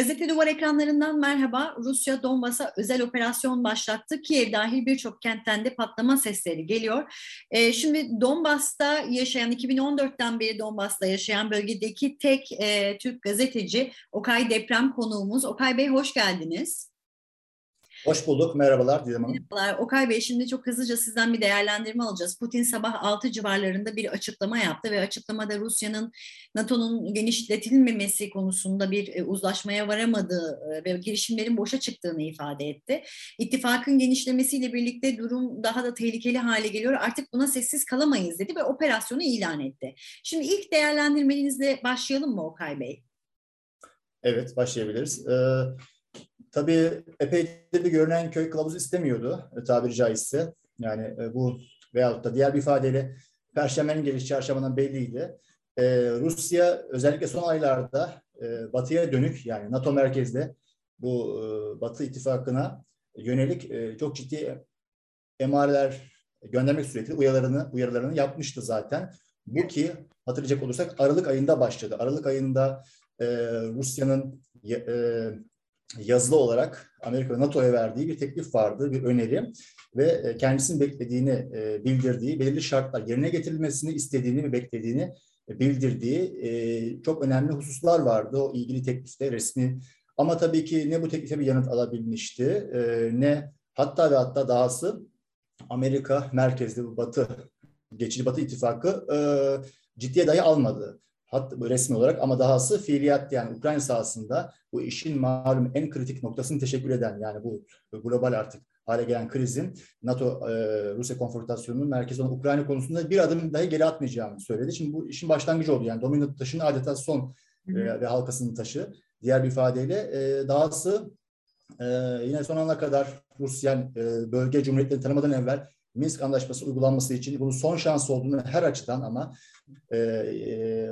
Gazete 0.00 0.28
Duvar 0.28 0.46
ekranlarından 0.46 1.18
merhaba. 1.18 1.74
Rusya 1.78 2.22
Donbas'a 2.22 2.72
özel 2.76 3.02
operasyon 3.02 3.64
başlattı. 3.64 4.22
Kiev 4.22 4.52
dahil 4.52 4.86
birçok 4.86 5.22
kentten 5.22 5.64
de 5.64 5.74
patlama 5.74 6.16
sesleri 6.16 6.66
geliyor. 6.66 7.12
E, 7.50 7.72
şimdi 7.72 8.20
Donbas'ta 8.20 9.04
yaşayan, 9.10 9.52
2014'ten 9.52 10.40
beri 10.40 10.58
Donbas'ta 10.58 11.06
yaşayan 11.06 11.50
bölgedeki 11.50 12.18
tek 12.18 12.52
e, 12.52 12.98
Türk 12.98 13.22
gazeteci 13.22 13.92
Okay 14.12 14.50
Deprem 14.50 14.92
konuğumuz. 14.92 15.44
Okay 15.44 15.76
Bey 15.76 15.88
hoş 15.88 16.14
geldiniz. 16.14 16.89
Hoş 18.04 18.26
bulduk. 18.26 18.56
Merhabalar 18.56 19.06
Didem 19.06 19.24
Hanım. 19.24 19.46
Merhabalar. 19.52 19.78
Okay 19.78 20.08
Bey 20.08 20.20
şimdi 20.20 20.48
çok 20.48 20.66
hızlıca 20.66 20.96
sizden 20.96 21.32
bir 21.32 21.40
değerlendirme 21.40 22.04
alacağız. 22.04 22.38
Putin 22.38 22.62
sabah 22.62 23.04
6 23.04 23.30
civarlarında 23.30 23.96
bir 23.96 24.12
açıklama 24.12 24.58
yaptı 24.58 24.90
ve 24.90 25.00
açıklamada 25.00 25.58
Rusya'nın 25.58 26.12
NATO'nun 26.54 27.14
genişletilmemesi 27.14 28.30
konusunda 28.30 28.90
bir 28.90 29.14
e, 29.14 29.24
uzlaşmaya 29.24 29.88
varamadığı 29.88 30.60
e, 30.74 30.84
ve 30.84 30.98
girişimlerin 30.98 31.56
boşa 31.56 31.80
çıktığını 31.80 32.22
ifade 32.22 32.64
etti. 32.64 33.02
İttifakın 33.38 33.98
genişlemesiyle 33.98 34.72
birlikte 34.72 35.18
durum 35.18 35.62
daha 35.62 35.84
da 35.84 35.94
tehlikeli 35.94 36.38
hale 36.38 36.68
geliyor. 36.68 36.92
Artık 36.92 37.32
buna 37.32 37.46
sessiz 37.46 37.84
kalamayız 37.84 38.38
dedi 38.38 38.56
ve 38.56 38.64
operasyonu 38.64 39.22
ilan 39.22 39.60
etti. 39.60 39.94
Şimdi 40.24 40.44
ilk 40.44 40.72
değerlendirmenizle 40.72 41.80
başlayalım 41.84 42.34
mı 42.34 42.46
Okay 42.46 42.80
Bey? 42.80 43.02
Evet 44.22 44.56
başlayabiliriz. 44.56 45.26
Ee, 45.28 45.64
Tabii 46.52 47.04
epey 47.20 47.48
de 47.74 47.84
bir 47.84 47.90
görünen 47.90 48.30
köy 48.30 48.50
kılavuz 48.50 48.76
istemiyordu 48.76 49.50
e, 49.60 49.64
tabiri 49.64 49.94
caizse. 49.94 50.54
Yani 50.78 51.02
e, 51.22 51.34
bu 51.34 51.60
veyahut 51.94 52.24
da 52.24 52.34
diğer 52.34 52.54
bir 52.54 52.58
ifadeyle 52.58 53.16
Perşembenin 53.54 54.04
geliş 54.04 54.26
çarşambadan 54.26 54.76
belliydi. 54.76 55.38
Ee, 55.76 56.10
Rusya 56.20 56.82
özellikle 56.88 57.26
son 57.26 57.48
aylarda 57.48 58.22
e, 58.42 58.72
batıya 58.72 59.12
dönük 59.12 59.46
yani 59.46 59.72
NATO 59.72 59.92
merkezde 59.92 60.54
bu 60.98 61.42
e, 61.42 61.80
Batı 61.80 62.04
ittifakına 62.04 62.84
yönelik 63.16 63.70
e, 63.70 63.98
çok 63.98 64.16
ciddi 64.16 64.64
emareler 65.40 66.12
göndermek 66.42 66.86
suretiyle 66.86 67.18
uyarılarını, 67.18 67.70
uyarılarını 67.72 68.16
yapmıştı 68.16 68.62
zaten. 68.62 69.12
Bu 69.46 69.66
ki 69.66 69.92
hatırlayacak 70.26 70.62
olursak 70.62 70.94
Aralık 70.98 71.28
ayında 71.28 71.60
başladı. 71.60 71.96
Aralık 71.98 72.26
ayında 72.26 72.84
e, 73.20 73.26
Rusya'nın 73.74 74.42
e, 74.70 74.80
yazılı 75.98 76.36
olarak 76.36 76.92
Amerika 77.02 77.34
ve 77.34 77.40
NATO'ya 77.40 77.72
verdiği 77.72 78.08
bir 78.08 78.18
teklif 78.18 78.54
vardı, 78.54 78.92
bir 78.92 79.02
öneri 79.02 79.52
ve 79.96 80.04
e, 80.04 80.36
kendisinin 80.36 80.80
beklediğini 80.80 81.48
e, 81.54 81.84
bildirdiği, 81.84 82.40
belirli 82.40 82.62
şartlar 82.62 83.06
yerine 83.06 83.28
getirilmesini 83.28 83.92
istediğini 83.92 84.42
ve 84.42 84.52
beklediğini 84.52 85.14
e, 85.48 85.60
bildirdiği 85.60 87.00
çok 87.04 87.24
önemli 87.24 87.52
hususlar 87.52 88.00
vardı 88.00 88.38
o 88.38 88.54
ilgili 88.54 88.82
teklifte 88.82 89.32
resmi. 89.32 89.80
Ama 90.16 90.36
tabii 90.36 90.64
ki 90.64 90.90
ne 90.90 91.02
bu 91.02 91.08
teklife 91.08 91.38
bir 91.38 91.46
yanıt 91.46 91.68
alabilmişti 91.68 92.70
ne 93.12 93.52
hatta 93.74 94.10
ve 94.10 94.16
hatta 94.16 94.48
dahası 94.48 95.00
Amerika 95.70 96.30
merkezli 96.32 96.84
bu 96.84 96.96
Batı, 96.96 97.28
geçici 97.96 98.26
Batı 98.26 98.40
ittifakı 98.40 99.06
ciddiye 99.98 100.26
dahi 100.26 100.42
almadı 100.42 101.00
hatta 101.30 101.56
resmi 101.68 101.96
olarak 101.96 102.22
ama 102.22 102.38
dahası 102.38 102.82
fiiliyat 102.82 103.32
yani 103.32 103.56
Ukrayna 103.56 103.80
sahasında 103.80 104.52
bu 104.72 104.82
işin 104.82 105.20
malum 105.20 105.70
en 105.74 105.90
kritik 105.90 106.22
noktasını 106.22 106.60
teşekkür 106.60 106.90
eden 106.90 107.18
yani 107.18 107.44
bu 107.44 107.64
global 107.92 108.32
artık 108.32 108.62
hale 108.86 109.04
gelen 109.04 109.28
krizin 109.28 109.74
NATO 110.02 110.48
e, 110.50 110.54
Rusya 110.94 111.18
konfrontasyonunun 111.18 111.88
merkezi 111.88 112.22
olan 112.22 112.32
Ukrayna 112.32 112.66
konusunda 112.66 113.10
bir 113.10 113.18
adım 113.18 113.52
dahi 113.54 113.68
geri 113.68 113.84
atmayacağını 113.84 114.40
söyledi. 114.40 114.72
Şimdi 114.72 114.92
bu 114.92 115.08
işin 115.08 115.28
başlangıcı 115.28 115.74
oldu. 115.74 115.84
Yani 115.84 116.02
domino 116.02 116.34
taşının 116.34 116.64
adeta 116.64 116.96
son 116.96 117.34
e, 117.68 117.74
ve 118.00 118.06
halkasının 118.06 118.54
taşı. 118.54 118.92
Diğer 119.22 119.42
bir 119.42 119.48
ifadeyle 119.48 119.94
e, 119.94 120.48
dahası 120.48 121.10
e, 121.80 121.84
yine 122.24 122.44
son 122.44 122.56
ana 122.56 122.78
kadar 122.78 123.22
Rusya 123.40 123.90
e, 123.96 124.32
bölge 124.32 124.62
cumhuriyetlerini 124.62 125.02
tanımadan 125.02 125.32
evvel 125.32 125.68
Minsk 125.94 126.22
Anlaşması 126.22 126.66
uygulanması 126.66 127.14
için 127.14 127.40
bunun 127.40 127.50
son 127.50 127.76
şans 127.76 128.10
olduğunu 128.10 128.40
her 128.44 128.62
açıdan 128.62 129.00
ama 129.00 129.34
e, 129.90 129.98
e, 129.98 130.90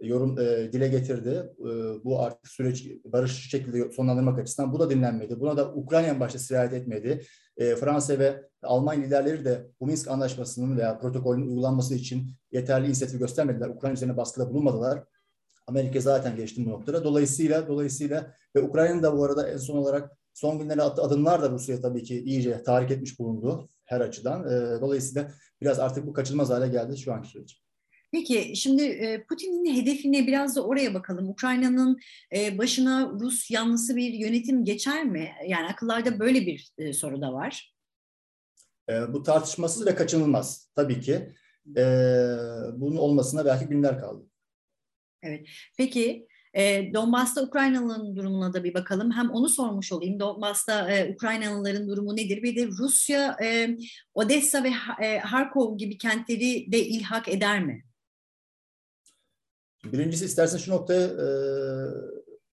yorum 0.00 0.38
e, 0.38 0.72
dile 0.72 0.88
getirdi. 0.88 1.52
E, 1.60 1.64
bu 2.04 2.20
artık 2.20 2.48
süreç 2.48 2.86
barış 3.04 3.50
şekilde 3.50 3.92
sonlandırmak 3.92 4.38
açısından 4.38 4.72
bu 4.72 4.80
da 4.80 4.90
dinlenmedi. 4.90 5.40
Buna 5.40 5.56
da 5.56 5.74
Ukrayna 5.74 6.20
başta 6.20 6.38
sirayet 6.38 6.72
etmedi. 6.72 7.22
E, 7.56 7.76
Fransa 7.76 8.18
ve 8.18 8.42
Alman 8.62 9.02
liderleri 9.02 9.44
de 9.44 9.70
bu 9.80 9.86
Minsk 9.86 10.08
Anlaşması'nın 10.08 10.76
veya 10.76 10.98
protokolün 10.98 11.46
uygulanması 11.46 11.94
için 11.94 12.30
yeterli 12.52 12.86
inisiyatif 12.86 13.18
göstermediler. 13.18 13.68
Ukrayna 13.68 13.94
üzerine 13.94 14.16
baskıda 14.16 14.50
bulunmadılar. 14.50 15.04
Amerika 15.66 16.00
zaten 16.00 16.36
geçti 16.36 16.66
bu 16.66 16.70
noktada. 16.70 17.04
Dolayısıyla 17.04 17.68
dolayısıyla 17.68 18.34
ve 18.56 18.62
Ukrayna'nın 18.62 19.18
bu 19.18 19.24
arada 19.24 19.48
en 19.48 19.56
son 19.56 19.76
olarak 19.76 20.10
son 20.34 20.58
günlere 20.58 20.82
attığı 20.82 21.02
adımlar 21.02 21.42
da 21.42 21.50
Rusya 21.50 21.80
tabii 21.80 22.02
ki 22.02 22.24
iyice 22.24 22.62
tahrik 22.62 22.90
etmiş 22.90 23.18
bulundu 23.18 23.68
her 23.86 24.00
açıdan. 24.00 24.44
E, 24.44 24.80
dolayısıyla 24.80 25.30
biraz 25.60 25.78
artık 25.78 26.06
bu 26.06 26.12
kaçınılmaz 26.12 26.50
hale 26.50 26.68
geldi 26.68 26.98
şu 26.98 27.12
anki 27.12 27.28
süreç. 27.28 27.62
Peki 28.12 28.56
şimdi 28.56 29.24
Putin'in 29.28 29.80
hedefine 29.80 30.26
biraz 30.26 30.56
da 30.56 30.64
oraya 30.64 30.94
bakalım. 30.94 31.28
Ukrayna'nın 31.28 32.00
başına 32.58 33.10
Rus 33.20 33.50
yanlısı 33.50 33.96
bir 33.96 34.12
yönetim 34.12 34.64
geçer 34.64 35.04
mi? 35.04 35.30
Yani 35.46 35.66
akıllarda 35.66 36.18
böyle 36.18 36.46
bir 36.46 36.72
soru 36.92 37.20
da 37.20 37.32
var. 37.32 37.74
Bu 39.08 39.22
tartışmasız 39.22 39.86
ve 39.86 39.94
kaçınılmaz 39.94 40.70
tabii 40.74 41.00
ki. 41.00 41.32
Bunun 42.72 42.96
olmasına 42.96 43.44
belki 43.44 43.64
günler 43.66 44.00
kaldı. 44.00 44.26
Evet. 45.22 45.48
Peki 45.76 46.28
e, 46.56 46.94
Donbas'ta 46.94 47.42
Ukraynalıların 47.42 48.16
durumuna 48.16 48.52
da 48.52 48.64
bir 48.64 48.74
bakalım. 48.74 49.12
Hem 49.12 49.30
onu 49.30 49.48
sormuş 49.48 49.92
olayım. 49.92 50.20
Donbas'ta 50.20 50.90
e, 50.90 51.12
Ukraynalıların 51.14 51.88
durumu 51.88 52.16
nedir? 52.16 52.42
Bir 52.42 52.56
de 52.56 52.66
Rusya 52.66 53.36
e, 53.42 53.76
Odessa 54.14 54.64
ve 54.64 54.72
e, 55.02 55.18
Harkov 55.18 55.78
gibi 55.78 55.98
kentleri 55.98 56.72
de 56.72 56.86
ilhak 56.86 57.28
eder 57.28 57.64
mi? 57.64 57.84
Birincisi 59.84 60.24
istersen 60.24 60.58
şu 60.58 60.70
noktaya 60.70 61.06
e, 61.06 61.26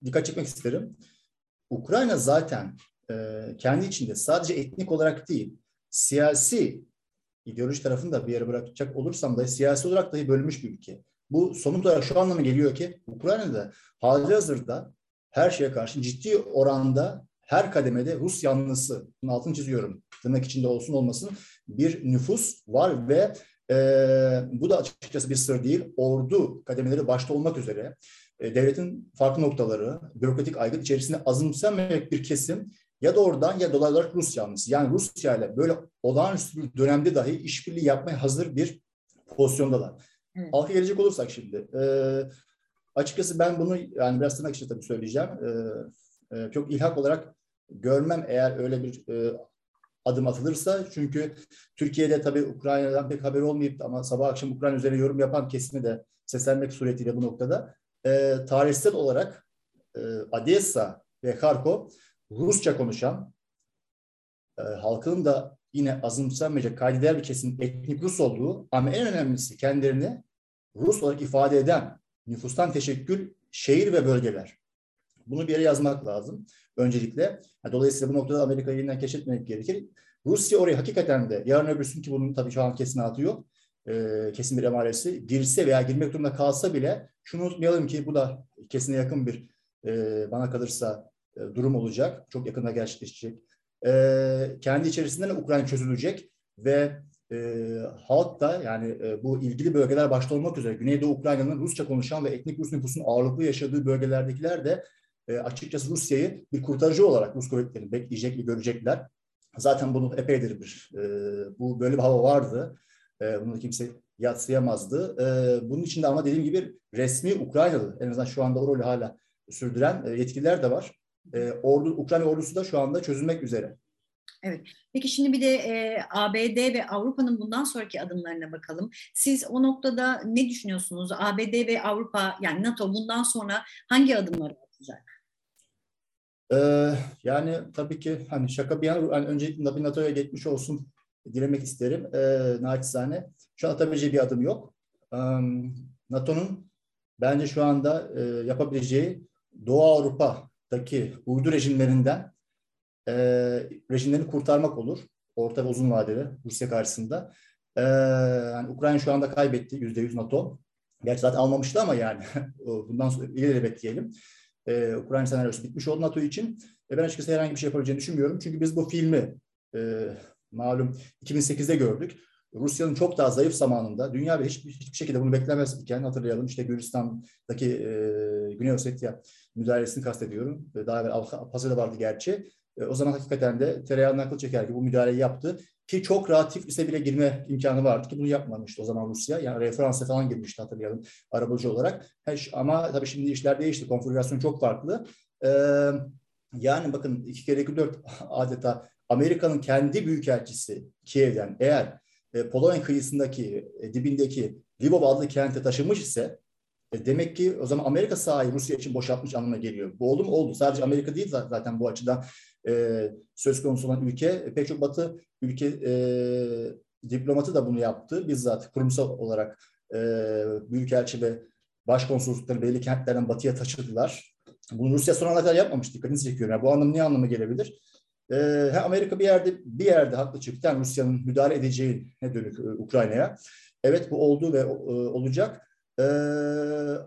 dikkat 0.06 0.26
çekmek 0.26 0.48
isterim. 0.48 0.98
Ukrayna 1.70 2.18
zaten 2.18 2.78
e, 3.12 3.46
kendi 3.58 3.86
içinde 3.86 4.16
sadece 4.16 4.54
etnik 4.54 4.92
olarak 4.92 5.30
değil, 5.30 5.58
siyasi 5.90 6.86
ideoloji 7.46 7.84
tarafını 7.84 8.12
da 8.12 8.28
bir 8.28 8.34
yere 8.34 8.48
bırakacak 8.48 8.96
olursam 8.96 9.38
da 9.38 9.48
siyasi 9.48 9.88
olarak 9.88 10.14
dahi 10.14 10.28
bölünmüş 10.28 10.64
bir 10.64 10.70
ülke. 10.70 11.04
Bu 11.32 11.56
somut 11.56 11.86
olarak 11.86 12.04
şu 12.04 12.20
anlama 12.20 12.42
geliyor 12.42 12.76
ki 12.76 13.02
Ukrayna'da 13.08 13.72
hali 14.02 14.34
hazırda 14.34 14.94
her 15.32 15.50
şeye 15.50 15.72
karşı 15.72 16.02
ciddi 16.02 16.38
oranda 16.38 17.26
her 17.42 17.72
kademede 17.72 18.16
Rus 18.16 18.44
yanlısı, 18.44 19.08
altını 19.28 19.54
çiziyorum, 19.54 20.04
tırnak 20.24 20.46
içinde 20.46 20.68
olsun 20.68 20.94
olmasın 20.94 21.30
bir 21.68 22.12
nüfus 22.12 22.68
var 22.68 23.08
ve 23.08 23.34
e, 23.72 23.76
bu 24.52 24.70
da 24.70 24.78
açıkçası 24.78 25.30
bir 25.30 25.36
sır 25.36 25.64
değil. 25.64 25.94
Ordu 25.98 26.64
kademeleri 26.64 27.08
başta 27.08 27.34
olmak 27.34 27.58
üzere 27.58 27.96
e, 28.40 28.56
devletin 28.56 29.12
farklı 29.16 29.42
noktaları, 29.42 30.00
bürokratik 30.16 30.58
aygıt 30.58 30.82
içerisinde 30.82 31.24
azımsamayan 31.26 32.12
bir 32.12 32.24
kesim 32.24 32.72
ya 33.02 33.16
doğrudan 33.16 33.60
ya 33.60 33.74
dolaylı 33.74 33.98
olarak 33.98 34.16
Rus 34.16 34.38
yanlısı. 34.38 34.72
Yani 34.72 34.90
Rusya 34.90 35.38
ile 35.38 35.58
böyle 35.58 35.76
olağanüstü 36.04 36.64
bir 36.64 36.78
dönemde 36.78 37.16
dahi 37.16 37.32
işbirliği 37.32 37.86
yapmaya 37.86 38.24
hazır 38.24 38.56
bir 38.56 38.82
pozisyondalar. 39.38 39.94
Evet. 40.36 40.54
Halka 40.54 40.74
gelecek 40.74 41.00
olursak 41.00 41.32
şimdi. 41.32 41.68
E, 41.82 41.84
açıkçası 42.96 43.40
ben 43.40 43.60
bunu 43.60 43.78
yani 43.78 44.20
biraz 44.20 44.38
tırnak 44.38 44.56
içinde 44.56 44.70
tabii 44.70 44.84
söyleyeceğim. 44.84 45.30
E, 45.30 45.50
e, 46.38 46.52
çok 46.52 46.72
ilhak 46.72 46.98
olarak 46.98 47.36
görmem 47.70 48.26
eğer 48.28 48.58
öyle 48.58 48.84
bir 48.84 49.08
e, 49.10 49.38
adım 50.06 50.28
atılırsa. 50.28 50.86
Çünkü 50.92 51.36
Türkiye'de 51.76 52.22
tabii 52.22 52.44
Ukrayna'dan 52.44 53.10
pek 53.10 53.24
haber 53.24 53.42
olmayıp 53.42 53.86
ama 53.86 54.04
sabah 54.04 54.28
akşam 54.28 54.52
Ukrayna 54.52 54.78
üzerine 54.78 54.98
yorum 54.98 55.20
yapan 55.20 55.48
kesimi 55.48 55.84
de 55.84 56.06
seslenmek 56.26 56.74
suretiyle 56.74 57.16
bu 57.16 57.22
noktada 57.22 57.76
e, 58.06 58.38
tarihsel 58.50 58.94
olarak 58.94 59.48
e, 59.96 60.00
Odessa 60.32 61.02
ve 61.24 61.36
Kharkov 61.36 61.90
Rusça 62.32 62.78
konuşan 62.78 63.34
e, 64.60 64.62
halkının 64.62 65.26
da 65.26 65.58
yine 65.74 66.02
azımsanmayacak 66.02 66.78
kaydeder 66.78 67.18
bir 67.18 67.24
kesim 67.24 67.58
etnik 67.60 68.04
Rus 68.04 68.20
olduğu 68.20 68.68
ama 68.72 68.90
en 68.90 69.08
önemlisi 69.08 69.58
kendilerini 69.58 70.24
Rus 70.76 71.04
olarak 71.04 71.22
ifade 71.22 71.58
eden 71.58 72.00
nüfustan 72.28 72.72
teşekkül 72.72 73.34
şehir 73.52 73.94
ve 73.94 74.06
bölgeler. 74.06 74.58
Bunu 75.28 75.48
bir 75.48 75.52
yere 75.52 75.64
yazmak 75.64 76.06
lazım 76.06 76.46
öncelikle. 76.78 77.42
Dolayısıyla 77.72 78.14
bu 78.14 78.18
noktada 78.18 78.44
Amerika'yı 78.44 78.78
yeniden 78.78 79.00
keşfetmek 79.00 79.48
gerekir. 79.48 79.86
Rusya 80.26 80.60
oraya 80.60 80.78
hakikaten 80.78 81.30
de 81.30 81.44
yarın 81.46 81.68
öbürsün 81.68 82.02
ki 82.02 82.12
bunun 82.12 82.34
tabii 82.34 82.52
şu 82.52 82.64
an 82.64 82.76
kesin 82.76 83.00
atı 83.00 83.22
yok. 83.22 83.46
E, 83.88 84.32
kesin 84.34 84.58
bir 84.58 84.64
emaresi. 84.64 85.28
Girse 85.28 85.68
veya 85.68 85.82
girmek 85.82 86.14
durumunda 86.14 86.36
kalsa 86.36 86.74
bile 86.74 87.10
şunu 87.24 87.44
unutmayalım 87.44 87.88
ki 87.88 88.06
bu 88.06 88.16
da 88.16 88.48
kesine 88.70 88.96
yakın 88.96 89.28
bir 89.28 89.50
e, 89.86 89.92
bana 90.32 90.50
kalırsa 90.50 91.12
e, 91.36 91.40
durum 91.40 91.76
olacak. 91.76 92.32
Çok 92.32 92.48
yakında 92.48 92.72
gerçekleşecek. 92.72 93.40
E, 93.86 94.58
kendi 94.62 94.88
içerisinden 94.88 95.36
Ukrayna 95.36 95.68
çözülecek 95.68 96.32
ve 96.58 96.92
e, 97.32 97.78
halk 98.08 98.42
da 98.42 98.62
yani 98.64 98.88
e, 99.04 99.24
bu 99.24 99.42
ilgili 99.42 99.74
bölgeler 99.74 100.12
başta 100.12 100.36
olmak 100.36 100.58
üzere 100.58 100.74
Güneydoğu 100.74 101.12
Ukrayna'nın 101.12 101.60
Rusça 101.60 101.88
konuşan 101.88 102.26
ve 102.26 102.30
etnik 102.30 102.60
Rus 102.60 102.72
nüfusun 102.72 103.04
ağırlıklı 103.06 103.44
yaşadığı 103.44 103.86
bölgelerdekiler 103.86 104.66
de 104.66 104.84
e, 105.28 105.38
açıkçası 105.38 105.90
Rusya'yı 105.90 106.46
bir 106.54 106.62
kurtarıcı 106.62 107.08
olarak 107.08 107.36
Rus 107.36 107.50
kuvvetlerini 107.50 107.92
bekleyecek 107.92 108.38
ve 108.38 108.42
görecekler. 108.42 109.08
Zaten 109.58 109.94
bunu 109.94 110.16
epeydir 110.18 110.62
bir, 110.62 110.92
e, 110.98 111.02
bu 111.60 111.80
böyle 111.80 111.94
bir 111.94 112.02
hava 112.02 112.24
vardı. 112.24 112.80
E, 113.22 113.46
bunu 113.46 113.60
kimse 113.60 113.90
yatsıyamazdı. 114.20 115.16
E, 115.22 115.70
bunun 115.70 115.84
içinde 115.84 116.08
ama 116.08 116.26
dediğim 116.26 116.44
gibi 116.44 116.76
resmi 116.94 117.34
Ukraynalı, 117.34 117.98
en 118.00 118.10
azından 118.10 118.26
şu 118.26 118.44
anda 118.44 118.60
o 118.60 118.68
rolü 118.68 118.84
hala 118.84 119.18
sürdüren 119.50 120.04
e, 120.06 120.10
yetkililer 120.10 120.64
de 120.64 120.72
var. 120.72 121.01
E, 121.34 121.52
ordu, 121.52 121.90
Ukrayna 121.90 122.26
ordusu 122.26 122.56
da 122.56 122.64
şu 122.64 122.80
anda 122.80 123.02
çözülmek 123.02 123.44
üzere. 123.44 123.78
Evet. 124.44 124.68
Peki 124.94 125.08
şimdi 125.08 125.34
bir 125.34 125.42
de 125.42 125.56
e, 125.56 126.04
ABD 126.10 126.74
ve 126.74 126.88
Avrupa'nın 126.88 127.40
bundan 127.40 127.64
sonraki 127.64 128.02
adımlarına 128.02 128.52
bakalım. 128.52 128.90
Siz 129.14 129.46
o 129.50 129.64
noktada 129.64 130.22
ne 130.26 130.50
düşünüyorsunuz? 130.50 131.12
ABD 131.12 131.68
ve 131.68 131.82
Avrupa 131.82 132.38
yani 132.42 132.64
NATO 132.64 132.94
bundan 132.94 133.24
sonra 133.24 133.64
hangi 133.90 134.18
adımları 134.18 134.56
atacak? 134.68 135.12
Ee, 136.54 136.94
yani 137.24 137.58
tabii 137.74 138.00
ki 138.00 138.28
hani 138.30 138.50
şaka 138.50 138.82
bir 138.82 138.88
yana 138.88 139.16
hani 139.16 139.26
öncelikle 139.26 139.76
bir 139.76 139.84
NATO'ya 139.84 140.10
geçmiş 140.10 140.48
olsun 140.48 140.88
dilemek 141.34 141.64
isterim. 141.64 142.10
Ee, 142.16 142.58
naçizane. 142.62 143.30
Şu 143.56 143.70
an 143.70 143.74
atabileceği 143.74 144.14
bir 144.14 144.20
adım 144.20 144.42
yok. 144.42 144.74
Ee, 145.14 145.18
NATO'nun 146.10 146.72
bence 147.22 147.48
şu 147.48 147.64
anda 147.64 148.10
e, 148.18 148.22
yapabileceği 148.48 149.28
Doğu 149.66 149.82
Avrupa'daki 150.72 151.14
uydu 151.26 151.52
rejimlerinden 151.52 152.32
e, 153.08 153.14
rejimlerini 153.92 154.28
kurtarmak 154.28 154.78
olur. 154.78 155.00
Orta 155.36 155.66
ve 155.66 155.68
uzun 155.68 155.92
vadeli 155.92 156.28
Rusya 156.46 156.70
karşısında. 156.70 157.34
E, 157.76 157.82
yani 157.82 158.70
Ukrayna 158.70 159.00
şu 159.00 159.14
anda 159.14 159.32
kaybetti 159.32 159.76
yüzde 159.76 160.02
yüz 160.02 160.16
NATO. 160.16 160.60
Gerçi 161.04 161.22
zaten 161.22 161.38
almamıştı 161.38 161.82
ama 161.82 161.96
yani 161.96 162.24
bundan 162.66 163.10
sonra 163.10 163.28
ileri 163.28 163.64
bekleyelim. 163.64 164.12
E, 164.66 164.96
Ukrayna 164.96 165.26
senaryosu 165.26 165.64
bitmiş 165.64 165.88
oldu 165.88 166.02
NATO 166.02 166.20
için. 166.20 166.60
E, 166.92 166.98
ben 166.98 167.04
açıkçası 167.04 167.34
herhangi 167.34 167.52
bir 167.52 167.60
şey 167.60 167.68
yapabileceğini 167.68 168.00
düşünmüyorum. 168.00 168.40
Çünkü 168.40 168.62
biz 168.62 168.76
bu 168.76 168.90
filmi 168.90 169.36
e, 169.76 170.08
malum 170.52 170.98
2008'de 171.26 171.76
gördük. 171.76 172.18
Rusya'nın 172.56 172.94
çok 172.94 173.18
daha 173.18 173.32
zayıf 173.32 173.54
zamanında 173.54 174.14
dünya 174.14 174.40
ve 174.40 174.46
hiçbir, 174.46 174.72
hiçbir 174.72 174.98
şekilde 174.98 175.22
bunu 175.22 175.34
beklemezken 175.34 176.04
hatırlayalım. 176.04 176.46
İşte 176.46 176.64
Gürcistan'daki 176.64 177.66
e, 177.66 178.54
Güney 178.54 178.74
Ossetya 178.74 179.22
müdahalesini 179.56 180.04
kastediyorum. 180.04 180.66
Daha 180.76 181.02
evvel 181.02 181.12
Avrupa'da 181.12 181.78
vardı 181.78 181.96
gerçi. 182.00 182.50
E, 182.78 182.86
o 182.86 182.96
zaman 182.96 183.12
hakikaten 183.12 183.60
de 183.60 183.84
tereyağından 183.84 184.30
kıl 184.30 184.38
çeker 184.38 184.64
gibi 184.64 184.74
bu 184.74 184.82
müdahaleyi 184.82 185.18
yaptı. 185.18 185.58
Ki 185.88 186.04
çok 186.04 186.30
rahat 186.30 186.54
Tiflis'e 186.54 186.88
bile 186.88 187.00
girme 187.00 187.46
imkanı 187.50 187.84
vardı 187.84 188.08
ki 188.08 188.20
bunu 188.20 188.28
yapmamıştı 188.28 188.82
o 188.82 188.86
zaman 188.86 189.10
Rusya. 189.10 189.40
Yani 189.40 189.72
Fransa 189.72 190.06
falan 190.06 190.30
girmişti 190.30 190.62
hatırlayalım 190.62 191.02
arabacı 191.32 191.72
olarak. 191.72 192.06
Ama 192.54 192.92
tabii 192.92 193.08
şimdi 193.08 193.32
işler 193.32 193.60
değişti. 193.60 193.88
Konfigürasyon 193.88 194.40
çok 194.40 194.60
farklı. 194.60 195.06
Ee, 195.46 195.92
yani 196.54 196.94
bakın 196.94 197.24
iki 197.24 197.46
kere 197.46 197.62
iki 197.62 197.76
dört 197.76 197.98
adeta 198.30 198.90
Amerika'nın 199.10 199.60
kendi 199.60 200.06
büyükelçisi 200.06 200.88
Kiev'den 201.06 201.58
eğer 201.60 202.01
e, 202.34 202.50
Polonya 202.50 202.84
kıyısındaki 202.84 203.72
e, 203.80 203.94
dibindeki 203.94 204.62
Lvov 204.84 205.04
adlı 205.04 205.28
kente 205.28 205.62
taşımış 205.62 206.02
ise 206.02 206.40
e, 206.94 207.06
demek 207.06 207.38
ki 207.38 207.58
o 207.62 207.66
zaman 207.66 207.86
Amerika 207.86 208.16
sahayı 208.16 208.52
Rusya 208.52 208.78
için 208.78 208.94
boşaltmış 208.94 209.36
anlamına 209.36 209.58
geliyor. 209.58 210.00
Bu 210.00 210.12
oldu 210.12 210.24
mu? 210.24 210.32
Oldu. 210.32 210.56
Sadece 210.56 210.84
Amerika 210.84 211.16
değil 211.16 211.30
zaten 211.30 211.80
bu 211.80 211.88
açıdan 211.88 212.24
e, 212.68 213.04
söz 213.36 213.64
konusu 213.64 213.88
olan 213.88 214.08
ülke. 214.08 214.28
E, 214.28 214.54
pek 214.54 214.68
çok 214.68 214.82
batı 214.82 215.20
ülke 215.42 215.66
e, 215.66 215.94
diplomatı 217.10 217.56
da 217.56 217.68
bunu 217.68 217.80
yaptı. 217.80 218.28
Bizzat 218.28 218.72
kurumsal 218.72 219.10
olarak 219.10 219.60
e, 219.94 219.98
büyükelçi 220.70 221.22
ve 221.22 221.40
başkonsoloslukları 221.88 222.62
belli 222.62 222.82
kentlerden 222.82 223.30
batıya 223.30 223.56
taşıdılar. 223.56 224.36
Bunu 224.72 224.94
Rusya 224.94 225.14
son 225.14 225.28
ana 225.28 225.40
kadar 225.40 225.56
yapmamış. 225.56 225.94
Dikkatinizi 225.94 226.30
çekiyorum. 226.30 226.52
Yani 226.52 226.62
bu 226.62 226.72
anlam 226.72 226.94
ne 226.94 227.04
anlamı 227.04 227.28
gelebilir? 227.28 227.82
Ee, 228.32 228.72
Amerika 228.84 229.20
bir 229.20 229.24
yerde 229.24 229.54
bir 229.66 229.86
yerde 229.86 230.16
haklı 230.16 230.40
çıktı. 230.40 230.68
Yani 230.68 230.80
Rusya'nın 230.80 231.26
müdahale 231.26 231.56
edeceğine 231.56 232.34
dönük 232.34 232.60
e, 232.60 232.64
Ukrayna'ya. 232.64 233.36
Evet 233.84 234.12
bu 234.12 234.24
oldu 234.24 234.54
ve 234.54 234.60
e, 234.60 234.66
olacak. 235.08 235.68
Ee, 236.00 236.04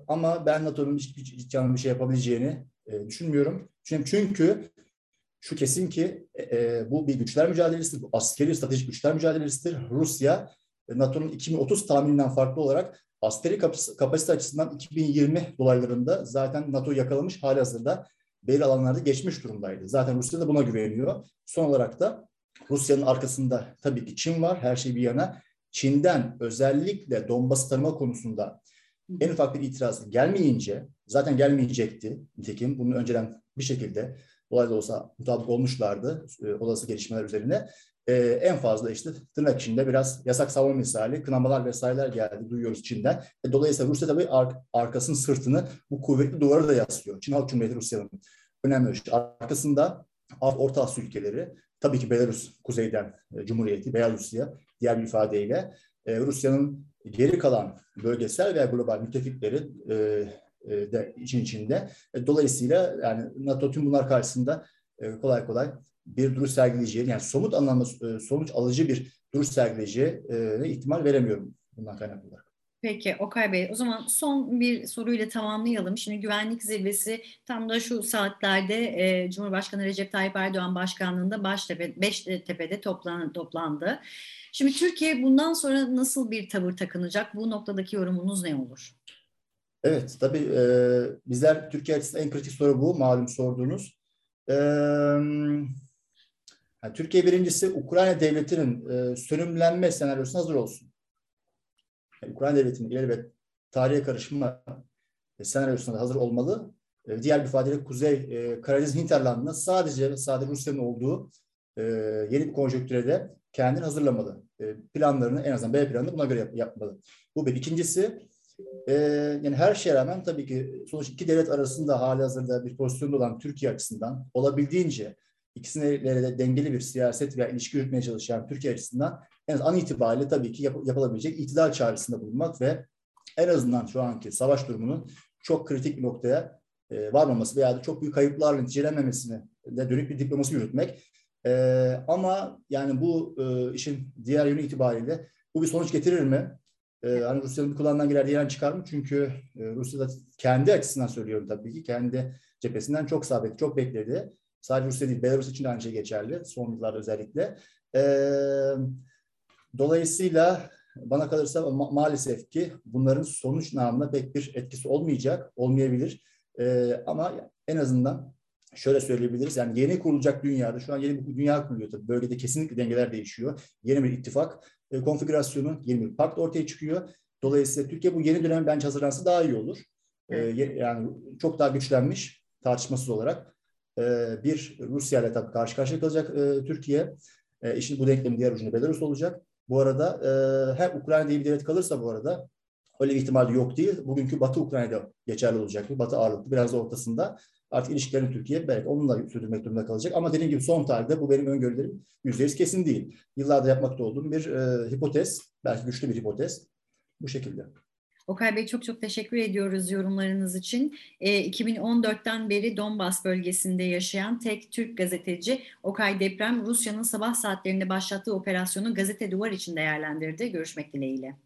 ama 0.09 0.47
ben 0.47 0.65
NATO'nun 0.65 0.97
hiç, 0.97 1.17
hiç, 1.17 1.32
hiç 1.32 1.55
bir 1.55 1.79
şey 1.79 1.88
yapabileceğini 1.88 2.67
e, 2.87 3.06
düşünmüyorum. 3.06 3.69
Çünkü, 3.85 4.11
çünkü 4.11 4.71
şu 5.41 5.56
kesin 5.56 5.88
ki 5.91 6.29
e, 6.35 6.43
e, 6.43 6.91
bu 6.91 7.09
bir 7.09 7.15
güçler 7.15 7.49
mücadelesidir. 7.49 8.03
Bu 8.03 8.09
askeri 8.12 8.56
stratejik 8.56 8.87
güçler 8.87 9.15
mücadelesidir. 9.15 9.76
Rusya 9.91 10.50
e, 10.88 10.99
NATO'nun 10.99 11.29
2030 11.29 11.87
tahmininden 11.87 12.29
farklı 12.29 12.62
olarak 12.62 13.05
askeri 13.23 13.59
kapasite 13.99 14.32
açısından 14.32 14.75
2020 14.75 15.55
dolaylarında 15.59 16.25
zaten 16.25 16.73
NATO 16.73 16.93
yakalamış 16.93 17.43
hali 17.43 17.59
hazırda 17.59 18.06
belli 18.46 18.64
alanlarda 18.64 18.99
geçmiş 18.99 19.44
durumdaydı. 19.44 19.88
Zaten 19.88 20.17
Rusya 20.17 20.41
da 20.41 20.49
buna 20.49 20.62
güveniyor. 20.62 21.26
Son 21.46 21.64
olarak 21.64 22.00
da 22.00 22.29
Rusya'nın 22.70 23.02
arkasında 23.02 23.76
tabii 23.82 24.05
ki 24.05 24.17
Çin 24.17 24.43
var. 24.43 24.58
Her 24.62 24.76
şey 24.76 24.94
bir 24.94 25.02
yana. 25.02 25.43
Çin'den 25.70 26.37
özellikle 26.41 27.29
Donbas 27.29 27.69
tanıma 27.69 27.94
konusunda 27.94 28.61
en 29.20 29.29
ufak 29.29 29.55
bir 29.55 29.61
itiraz 29.61 30.11
gelmeyince, 30.11 30.88
zaten 31.06 31.37
gelmeyecekti 31.37 32.20
nitekim. 32.38 32.79
Bunu 32.79 32.94
önceden 32.94 33.43
bir 33.58 33.62
şekilde 33.62 34.17
kolay 34.50 34.70
da 34.70 34.75
olsa 34.75 35.11
mutabık 35.19 35.49
olmuşlardı 35.49 36.26
e, 36.43 36.55
olası 36.55 36.87
gelişmeler 36.87 37.25
üzerine. 37.25 37.69
E, 38.06 38.14
en 38.42 38.56
fazla 38.56 38.90
işte 38.90 39.10
tırnak 39.34 39.60
içinde 39.60 39.86
biraz 39.86 40.26
yasak 40.26 40.50
savunma 40.50 40.76
misali 40.76 41.22
kınamalar 41.22 41.64
vesaireler 41.64 42.08
geldi 42.08 42.50
duyuyoruz 42.50 42.82
Çin'den. 42.82 43.24
E, 43.44 43.52
dolayısıyla 43.52 43.90
Rusya 43.90 44.08
tabii 44.08 44.28
ar- 44.28 44.56
arkasının 44.72 45.16
sırtını 45.16 45.68
bu 45.90 46.00
kuvvetli 46.00 46.40
duvarı 46.40 46.68
da 46.68 46.74
yaslıyor. 46.74 47.20
Çin 47.20 47.32
Halk 47.32 47.48
Cumhuriyeti 47.48 47.76
Rusya'nın 47.76 48.10
önemli 48.64 48.88
ölçüde. 48.88 49.10
Arkasında 49.10 50.06
Orta 50.40 50.82
Asya 50.82 51.04
ülkeleri, 51.04 51.54
tabii 51.80 51.98
ki 51.98 52.10
Belarus 52.10 52.60
kuzeyden 52.64 53.14
e, 53.36 53.46
Cumhuriyeti, 53.46 53.94
Beyaz 53.94 54.12
Rusya 54.12 54.54
diğer 54.80 54.98
bir 54.98 55.04
ifadeyle 55.06 55.74
e, 56.06 56.20
Rusya'nın 56.20 56.86
geri 57.10 57.38
kalan 57.38 57.78
bölgesel 58.02 58.54
veya 58.54 58.64
global 58.64 59.00
müttefikleri 59.00 59.68
e, 59.90 59.94
e, 60.64 60.92
de 60.92 61.14
için 61.16 61.40
içinde. 61.40 61.88
E, 62.14 62.26
dolayısıyla 62.26 62.96
yani 63.02 63.24
NATO 63.36 63.70
tüm 63.70 63.86
bunlar 63.86 64.08
karşısında 64.08 64.66
e, 64.98 65.10
kolay 65.12 65.46
kolay 65.46 65.70
bir 66.06 66.36
duruş 66.36 66.50
sergileyeceği, 66.50 67.08
yani 67.08 67.20
somut 67.20 67.54
anlamda 67.54 67.84
sonuç 68.20 68.50
alıcı 68.54 68.88
bir 68.88 69.12
duruş 69.34 69.48
sergileyeceği 69.48 70.22
ihtimal 70.64 71.04
veremiyorum 71.04 71.54
bundan 71.76 71.96
kaynaklı 71.96 72.28
olarak. 72.28 72.44
Peki 72.82 73.16
Okay 73.18 73.52
Bey 73.52 73.68
o 73.73 73.75
zaman 73.75 74.06
son 74.06 74.61
bir 74.61 74.87
soruyla 74.87 75.28
tamamlayalım. 75.28 75.99
Şimdi 75.99 76.20
güvenlik 76.20 76.62
zirvesi 76.62 77.23
tam 77.46 77.68
da 77.68 77.80
şu 77.80 78.02
saatlerde 78.02 78.75
e, 78.75 79.30
Cumhurbaşkanı 79.30 79.84
Recep 79.84 80.12
Tayyip 80.12 80.37
Erdoğan 80.37 80.75
başkanlığında 80.75 81.44
Baştepe, 81.44 82.00
Beştepe'de 82.00 82.80
toplan, 82.80 83.32
toplandı. 83.32 84.00
Şimdi 84.52 84.73
Türkiye 84.73 85.23
bundan 85.23 85.52
sonra 85.52 85.96
nasıl 85.96 86.30
bir 86.30 86.49
tavır 86.49 86.76
takınacak? 86.76 87.34
Bu 87.34 87.50
noktadaki 87.50 87.96
yorumunuz 87.96 88.42
ne 88.42 88.54
olur? 88.54 88.90
Evet, 89.84 90.16
tabii 90.20 90.49
e, 90.56 90.62
bizler 91.26 91.70
Türkiye 91.70 91.96
açısından 91.96 92.25
en 92.25 92.30
kritik 92.30 92.52
soru 92.52 92.80
bu, 92.80 92.94
malum 92.94 93.28
sorduğunuz. 93.28 93.99
E, 94.50 94.54
yani 96.85 96.95
Türkiye 96.95 97.26
birincisi 97.26 97.71
Ukrayna 97.71 98.21
devletinin 98.21 98.88
e, 98.88 99.17
sönümlenme 99.17 99.93
senaryosuna 99.93 100.41
hazır 100.41 100.55
olsun. 100.55 100.93
Yani 102.23 102.33
Ukrayna 102.33 102.57
devletinin 102.57 102.91
ileri 102.91 103.26
tarihe 103.71 104.03
karışma 104.03 104.64
e, 105.38 105.45
senaryosuna 105.45 106.00
hazır 106.00 106.14
olmalı. 106.14 106.75
E, 107.09 107.23
diğer 107.23 107.41
bir 107.41 107.49
ifadeyle 107.49 107.85
Kuzey 107.85 108.12
e, 108.14 108.61
Karadeniz 108.61 108.95
hinterlandına 108.95 109.55
sadece 109.55 110.17
sadece 110.17 110.50
Rusya'nın 110.50 110.79
olduğu 110.79 111.31
e, 111.76 111.83
yeni 112.31 112.49
bir 112.49 112.53
konjonktüre 112.53 113.07
de 113.07 113.35
kendini 113.53 113.85
hazırlamalı. 113.85 114.43
E, 114.61 114.76
planlarını 114.95 115.41
en 115.43 115.53
azından 115.53 115.73
B 115.73 115.88
planını 115.88 116.12
buna 116.12 116.25
göre 116.25 116.38
yap, 116.38 116.50
yapmalı. 116.55 116.99
Bu 117.37 117.47
bir. 117.47 117.57
İkincisi 117.57 118.29
e, 118.88 118.93
yani 119.43 119.57
her 119.57 119.75
şeye 119.75 119.95
rağmen 119.95 120.23
tabii 120.23 120.47
ki 120.47 120.85
sonuç 120.91 121.09
iki 121.09 121.29
devlet 121.29 121.50
arasında 121.50 122.00
hali 122.00 122.23
hazırda 122.23 122.64
bir 122.64 122.76
pozisyonda 122.76 123.17
olan 123.17 123.38
Türkiye 123.38 123.73
açısından 123.73 124.26
olabildiğince 124.35 125.17
ikisine 125.54 126.04
de 126.04 126.38
dengeli 126.38 126.73
bir 126.73 126.80
siyaset 126.80 127.37
veya 127.37 127.49
ilişki 127.49 127.76
yürütmeye 127.76 128.02
çalışan 128.02 128.46
Türkiye 128.46 128.73
açısından 128.73 129.25
en 129.49 129.54
az 129.54 129.61
an 129.61 129.76
itibariyle 129.76 130.28
tabii 130.28 130.52
ki 130.52 130.62
yap, 130.62 130.76
yapılabilecek 130.84 131.40
iktidar 131.40 131.73
çağrısında 131.73 132.20
bulunmak 132.20 132.61
ve 132.61 132.87
en 133.38 133.49
azından 133.49 133.87
şu 133.87 134.02
anki 134.02 134.32
savaş 134.32 134.68
durumunun 134.68 135.11
çok 135.40 135.68
kritik 135.68 135.96
bir 135.96 136.02
noktaya 136.02 136.61
e, 136.90 137.12
varmaması 137.12 137.56
veya 137.56 137.76
da 137.76 137.82
çok 137.82 138.02
büyük 138.02 138.14
kayıplarla 138.14 138.61
neticelenmemesine 138.61 139.42
de 139.66 139.90
dönük 139.90 140.11
bir 140.11 140.18
diplomasi 140.18 140.54
yürütmek. 140.54 141.02
E, 141.46 141.52
ama 142.08 142.61
yani 142.70 143.00
bu 143.00 143.37
e, 143.38 143.75
işin 143.75 144.14
diğer 144.25 144.46
yönü 144.46 144.62
itibariyle 144.62 145.28
bu 145.54 145.62
bir 145.62 145.66
sonuç 145.66 145.92
getirir 145.92 146.20
mi? 146.20 146.58
Ee, 147.04 147.20
hani 147.20 147.42
Rusya'nın 147.42 147.70
bir 147.70 147.76
kulağından 147.76 148.08
girer 148.08 148.26
diyen 148.26 148.49
çıkar 148.49 148.73
mı? 148.73 148.84
Çünkü 148.87 149.32
e, 149.56 149.64
Rusya 149.75 150.06
kendi 150.38 150.73
açısından 150.73 151.06
söylüyorum 151.06 151.49
tabii 151.49 151.73
ki 151.73 151.82
kendi 151.82 152.40
cephesinden 152.61 153.06
çok 153.06 153.26
sabit, 153.26 153.58
çok 153.58 153.76
bekledi. 153.76 154.32
Sadece 154.64 154.88
Rusya 154.88 155.09
değil, 155.09 155.23
Belarus 155.23 155.49
için 155.49 155.64
de 155.64 155.68
aynı 155.68 155.80
şey 155.80 155.92
geçerli. 155.92 156.44
Son 156.44 156.73
yıllarda 156.73 156.99
özellikle. 156.99 157.59
E, 157.97 158.02
dolayısıyla 159.78 160.71
bana 160.97 161.30
kalırsa 161.30 161.61
ma- 161.61 161.94
maalesef 161.94 162.50
ki 162.50 162.73
bunların 162.85 163.23
sonuç 163.23 163.75
namına 163.75 164.11
pek 164.11 164.35
bir 164.35 164.52
etkisi 164.54 164.88
olmayacak, 164.88 165.52
olmayabilir. 165.56 166.25
E, 166.61 166.94
ama 167.06 167.50
en 167.68 167.76
azından 167.76 168.35
şöyle 168.75 169.00
söyleyebiliriz. 169.00 169.56
Yani 169.56 169.80
yeni 169.80 169.99
kurulacak 169.99 170.44
dünyada, 170.44 170.80
şu 170.80 170.94
an 170.94 170.99
yeni 170.99 171.26
bir 171.26 171.37
dünya 171.37 171.68
kuruluyor 171.68 171.90
tabii. 171.90 172.09
Bölgede 172.09 172.37
kesinlikle 172.37 172.76
dengeler 172.76 173.12
değişiyor. 173.12 173.61
Yeni 173.83 174.04
bir 174.04 174.12
ittifak 174.12 174.64
e, 174.90 175.00
konfigürasyonu, 175.00 175.80
yeni 175.85 176.00
bir 176.00 176.16
pakt 176.16 176.38
ortaya 176.38 176.66
çıkıyor. 176.66 177.11
Dolayısıyla 177.42 177.88
Türkiye 177.90 178.14
bu 178.14 178.21
yeni 178.21 178.44
dönem 178.44 178.66
bence 178.66 178.87
hazırlansa 178.87 179.25
daha 179.25 179.42
iyi 179.42 179.54
olur. 179.54 179.78
E, 180.28 180.37
yani 180.38 181.11
çok 181.38 181.59
daha 181.59 181.68
güçlenmiş 181.68 182.44
tartışmasız 182.62 183.09
olarak. 183.09 183.53
E, 183.98 184.02
bir 184.44 184.78
Rusya 184.80 185.20
ile 185.20 185.32
karşı 185.32 185.76
karşıya 185.76 186.00
kalacak 186.00 186.30
e, 186.38 186.64
Türkiye. 186.64 187.14
E, 187.62 187.76
işin 187.76 187.98
bu 187.98 188.06
denklemin 188.06 188.38
diğer 188.38 188.52
ucunda 188.52 188.72
Belarus 188.72 189.02
olacak. 189.02 189.42
Bu 189.68 189.80
arada 189.80 190.20
e, 190.24 190.30
her 190.78 190.94
Ukrayna 190.94 191.28
diye 191.28 191.40
bir 191.40 191.44
devlet 191.44 191.64
kalırsa 191.64 192.02
bu 192.02 192.10
arada 192.10 192.48
öyle 193.00 193.14
bir 193.14 193.20
ihtimal 193.20 193.54
yok 193.54 193.76
değil. 193.76 193.96
Bugünkü 194.04 194.40
Batı 194.40 194.60
Ukrayna'da 194.60 195.12
geçerli 195.26 195.58
olacak. 195.58 195.90
Batı 195.90 196.16
ağırlıklı 196.16 196.50
biraz 196.50 196.72
da 196.72 196.76
ortasında. 196.76 197.38
Artık 197.70 197.92
ilişkilerin 197.92 198.32
Türkiye 198.32 198.68
belki 198.68 198.88
onunla 198.88 199.28
sürdürmek 199.28 199.64
durumunda 199.64 199.86
kalacak. 199.86 200.12
Ama 200.16 200.32
dediğim 200.32 200.50
gibi 200.50 200.62
son 200.62 200.86
tarihte 200.86 201.20
bu 201.20 201.30
benim 201.30 201.46
öngörülerim 201.46 202.04
yüzde 202.24 202.46
kesin 202.46 202.84
değil. 202.84 203.16
Yıllarda 203.36 203.68
yapmakta 203.68 204.04
olduğum 204.04 204.32
bir 204.32 204.46
e, 204.46 204.90
hipotez. 204.90 205.40
Belki 205.64 205.86
güçlü 205.86 206.08
bir 206.08 206.14
hipotez. 206.14 206.66
Bu 207.20 207.28
şekilde. 207.28 207.66
Okay 208.26 208.57
Bey 208.57 208.66
çok 208.66 208.85
çok 208.85 209.00
teşekkür 209.00 209.37
ediyoruz 209.37 209.90
yorumlarınız 209.90 210.57
için. 210.57 210.99
E, 211.21 211.50
2014'ten 211.50 212.50
beri 212.50 212.76
Donbas 212.76 213.25
bölgesinde 213.25 213.83
yaşayan 213.83 214.38
tek 214.38 214.73
Türk 214.73 214.99
gazeteci 214.99 215.62
Okay 215.83 216.21
Deprem, 216.21 216.66
Rusya'nın 216.66 217.02
sabah 217.02 217.35
saatlerinde 217.35 217.88
başlattığı 217.88 218.35
operasyonu 218.35 218.95
gazete 218.95 219.31
duvar 219.31 219.50
için 219.50 219.76
değerlendirdi. 219.76 220.52
Görüşmek 220.52 220.93
dileğiyle. 220.93 221.37